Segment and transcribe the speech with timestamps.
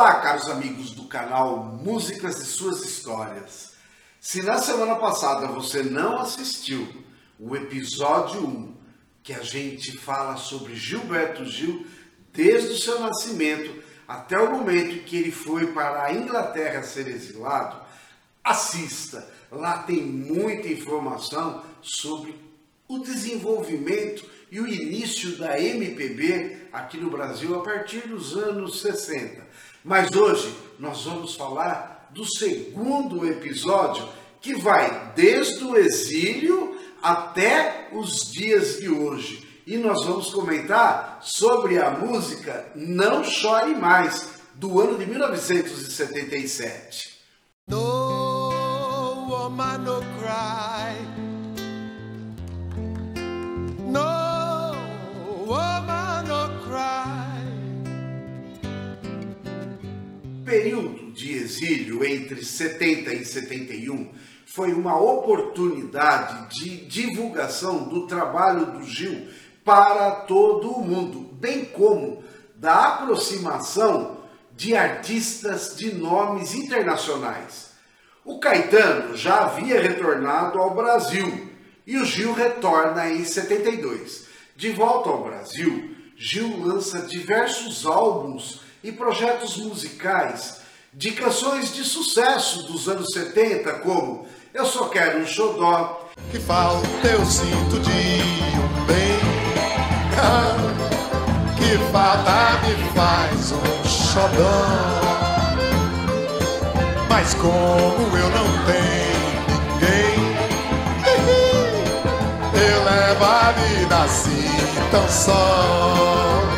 [0.00, 3.72] Olá, caros amigos do canal Músicas e Suas Histórias.
[4.20, 6.86] Se na semana passada você não assistiu
[7.36, 8.76] o episódio 1,
[9.24, 11.84] que a gente fala sobre Gilberto Gil
[12.32, 17.80] desde o seu nascimento até o momento que ele foi para a Inglaterra ser exilado,
[18.44, 19.28] assista.
[19.50, 22.38] Lá tem muita informação sobre
[22.86, 29.48] o desenvolvimento e o início da MPB aqui no Brasil a partir dos anos 60.
[29.88, 34.06] Mas hoje nós vamos falar do segundo episódio
[34.38, 39.62] que vai desde o exílio até os dias de hoje.
[39.66, 47.20] E nós vamos comentar sobre a música Não Chore Mais, do ano de 1977.
[47.66, 48.50] No
[49.26, 51.17] woman no cry.
[60.48, 64.10] Período de exílio entre 70 e 71
[64.46, 69.28] foi uma oportunidade de divulgação do trabalho do Gil
[69.62, 72.24] para todo o mundo, bem como
[72.56, 74.22] da aproximação
[74.56, 77.72] de artistas de nomes internacionais.
[78.24, 81.50] O Caetano já havia retornado ao Brasil
[81.86, 84.26] e o Gil retorna em 72.
[84.56, 90.58] De volta ao Brasil, Gil lança diversos álbuns e projetos musicais
[90.92, 97.06] de canções de sucesso dos anos 70, como Eu Só Quero um Xodó, Que falta
[97.06, 99.18] eu sinto de um bem.
[101.56, 105.08] Que falta me faz um xodó.
[107.08, 109.18] Mas como eu não tenho
[109.48, 110.18] ninguém,
[112.72, 114.48] eu levo a vida assim
[114.90, 116.57] tão só.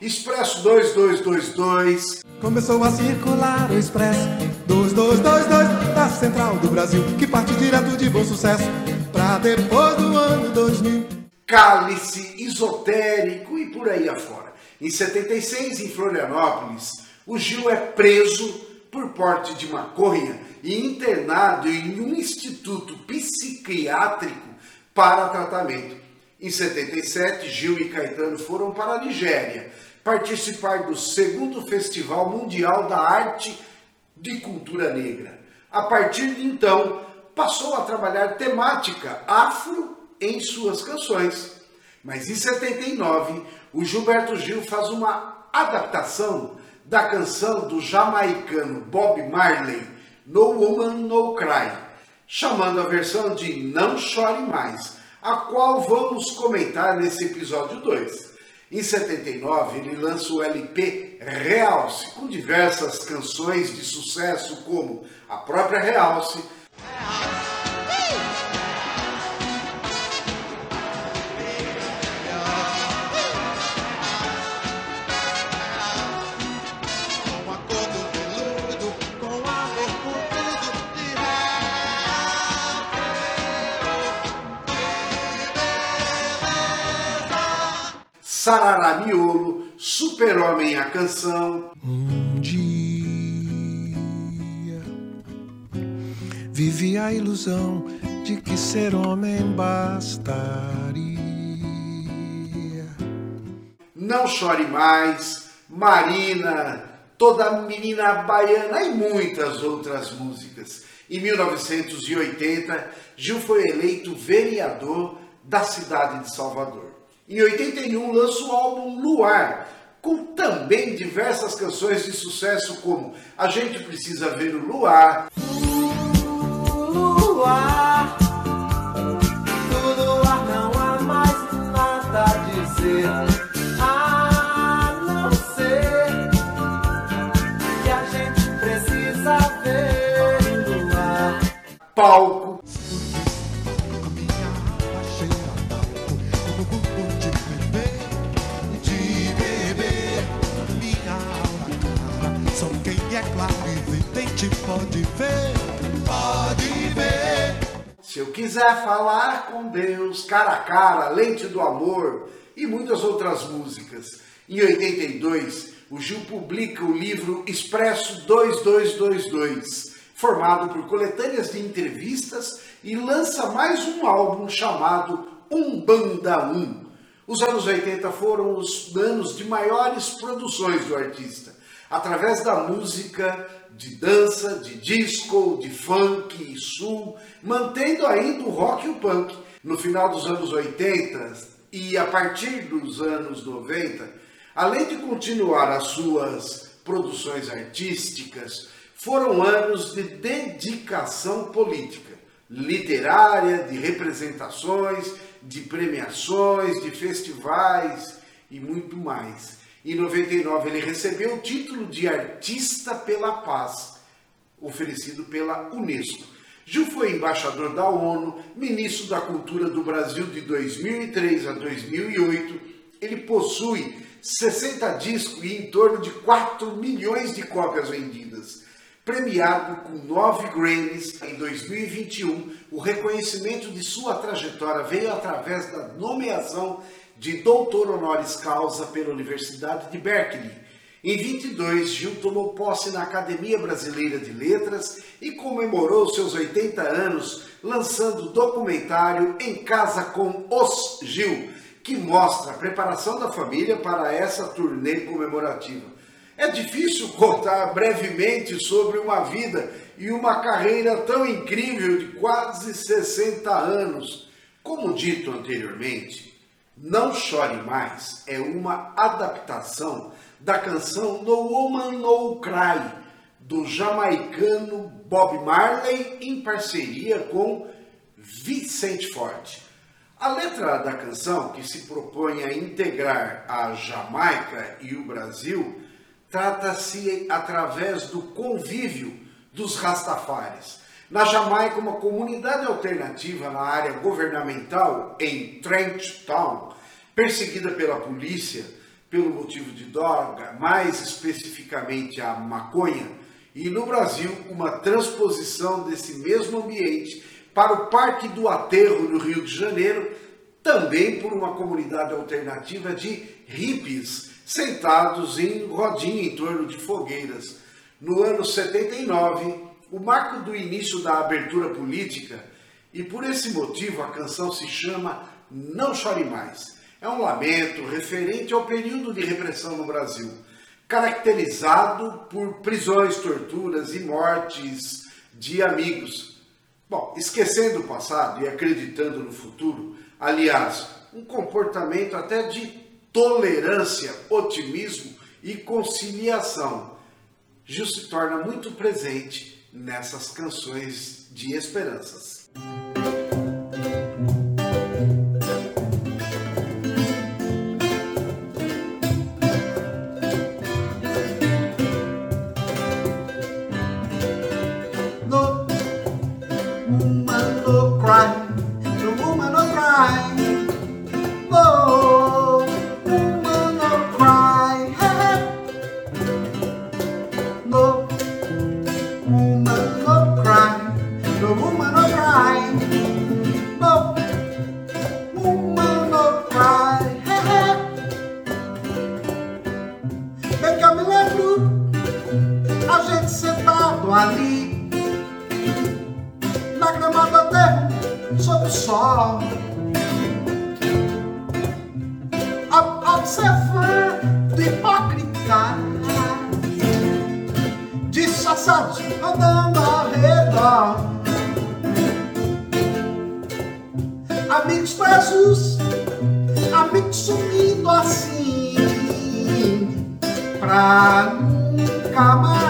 [0.00, 4.26] Expresso 2222, Começou a circular o Expresso
[4.66, 5.46] 2222
[5.94, 8.64] da Central do Brasil, que parte direto de bom sucesso
[9.12, 11.06] pra depois do ano 2000.
[11.46, 14.54] Cálice, Esotérico e por aí afora.
[14.80, 18.48] Em 76, em Florianópolis, o Gil é preso
[18.90, 24.48] por porte de maconha e internado em um instituto psiquiátrico
[24.94, 25.96] para tratamento.
[26.40, 29.70] Em 77, Gil e Caetano foram para a Nigéria
[30.02, 33.58] participar do segundo Festival Mundial da Arte
[34.16, 35.38] de Cultura Negra.
[35.70, 37.00] A partir de então,
[37.34, 41.60] passou a trabalhar temática afro em suas canções.
[42.02, 49.86] Mas em 79, o Gilberto Gil faz uma adaptação da canção do jamaicano Bob Marley,
[50.26, 51.70] No Woman No Cry,
[52.26, 58.29] chamando a versão de Não Chore Mais, a qual vamos comentar nesse episódio 2.
[58.70, 65.80] Em 79, ele lança o LP Realce, com diversas canções de sucesso, como a própria
[65.80, 66.38] Realce,
[88.42, 92.62] Sarará Miolo, Super-Homem a Canção, Um dia
[96.50, 97.84] vivi a ilusão
[98.24, 100.38] de que ser homem bastaria.
[103.94, 106.82] Não Chore Mais, Marina,
[107.18, 110.84] Toda Menina Baiana e muitas outras músicas.
[111.10, 116.89] Em 1980, Gil foi eleito vereador da cidade de Salvador.
[117.30, 119.68] Em 81, lança o álbum Luar,
[120.02, 125.28] com também diversas canções de sucesso como A Gente Precisa Ver o Luar,
[126.88, 128.18] luar,
[129.68, 133.06] do luar não há mais nada a dizer,
[133.80, 136.30] a não ser
[137.84, 141.40] que a gente precisa ver o luar.
[141.94, 142.59] Palco,
[158.20, 164.20] eu quiser falar com Deus, cara a cara, lente do amor e muitas outras músicas.
[164.46, 172.94] Em 82, o Gil publica o livro Expresso 2222, formado por coletâneas de entrevistas e
[172.94, 176.90] lança mais um álbum chamado Umbanda 1.
[177.26, 181.58] Os anos 80 foram os anos de maiores produções do artista.
[181.90, 183.48] através da música
[183.80, 189.34] de dança, de disco, de funk e sul, mantendo ainda o rock e o punk.
[189.64, 194.06] No final dos anos 80 e a partir dos anos 90,
[194.54, 202.18] além de continuar as suas produções artísticas, foram anos de dedicação política,
[202.50, 208.18] literária, de representações, de premiações, de festivais
[208.50, 209.59] e muito mais.
[209.84, 213.98] Em 99 ele recebeu o título de Artista pela Paz,
[214.60, 216.22] oferecido pela Unesco.
[216.66, 222.60] Gil foi embaixador da ONU, ministro da Cultura do Brasil de 2003 a 2008.
[223.00, 228.64] Ele possui 60 discos e em torno de 4 milhões de cópias vendidas.
[229.02, 236.82] Premiado com 9 Grammys em 2021, o reconhecimento de sua trajetória veio através da nomeação
[237.20, 240.50] de doutor honoris causa pela Universidade de Berkeley.
[241.04, 247.42] Em 22, Gil tomou posse na Academia Brasileira de Letras e comemorou seus 80 anos
[247.62, 251.50] lançando o documentário Em Casa com os Gil,
[251.82, 255.86] que mostra a preparação da família para essa turnê comemorativa.
[256.38, 263.50] É difícil contar brevemente sobre uma vida e uma carreira tão incrível de quase 60
[263.50, 264.30] anos.
[264.62, 266.29] Como dito anteriormente,
[266.82, 272.90] não Chore Mais é uma adaptação da canção No Woman No Cry,
[273.40, 277.68] do jamaicano Bob Marley em parceria com
[278.16, 279.62] Vicente Forte.
[280.18, 285.82] A letra da canção, que se propõe a integrar a Jamaica e o Brasil,
[286.30, 289.18] trata-se através do convívio
[289.52, 290.80] dos Rastafares.
[291.10, 296.72] Na Jamaica, uma comunidade alternativa na área governamental, em Trent Town,
[297.16, 298.64] perseguida pela polícia
[299.10, 303.08] pelo motivo de droga, mais especificamente a maconha,
[303.52, 309.44] e no Brasil uma transposição desse mesmo ambiente para o Parque do Aterro, no Rio
[309.44, 310.12] de Janeiro,
[310.62, 317.56] também por uma comunidade alternativa de hippies sentados em rodinha em torno de fogueiras.
[318.00, 322.44] No ano 79, o marco do início da abertura política,
[322.92, 328.52] e por esse motivo a canção se chama Não Chore Mais é um lamento referente
[328.52, 330.30] ao período de repressão no Brasil,
[330.86, 336.42] caracterizado por prisões, torturas e mortes de amigos.
[336.88, 342.66] Bom, esquecendo o passado e acreditando no futuro, aliás, um comportamento até de
[343.12, 346.98] tolerância, otimismo e conciliação.
[347.64, 352.50] Gil se torna muito presente nessas canções de esperanças.
[408.70, 410.96] Andando a redor.
[414.48, 415.78] Amigos presos,
[416.72, 418.76] amigos sumindo assim,
[420.60, 422.69] pra nunca mais.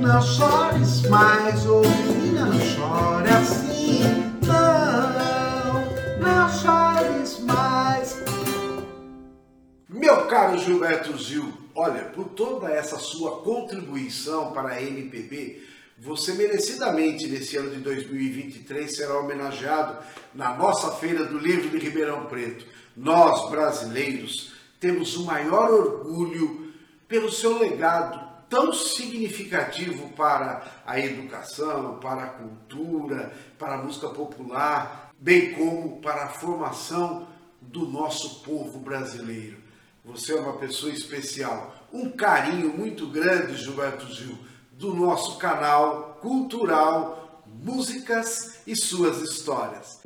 [0.00, 4.00] não chores mais, ô menina, não chore assim.
[4.46, 8.16] Não, não chores mais.
[9.88, 15.62] Meu caro Gilberto Gil, olha, por toda essa sua contribuição para a MPB,
[15.98, 19.98] você merecidamente nesse ano de 2023 será homenageado
[20.34, 22.64] na nossa Feira do Livro de Ribeirão Preto.
[22.96, 26.72] Nós, brasileiros, temos o maior orgulho
[27.06, 35.12] pelo seu legado tão significativo para a educação, para a cultura, para a música popular,
[35.18, 37.28] bem como para a formação
[37.62, 39.58] do nosso povo brasileiro.
[40.04, 41.74] Você é uma pessoa especial.
[41.92, 44.36] Um carinho muito grande, Gilberto Gil,
[44.72, 50.00] do nosso canal cultural Músicas e Suas Histórias.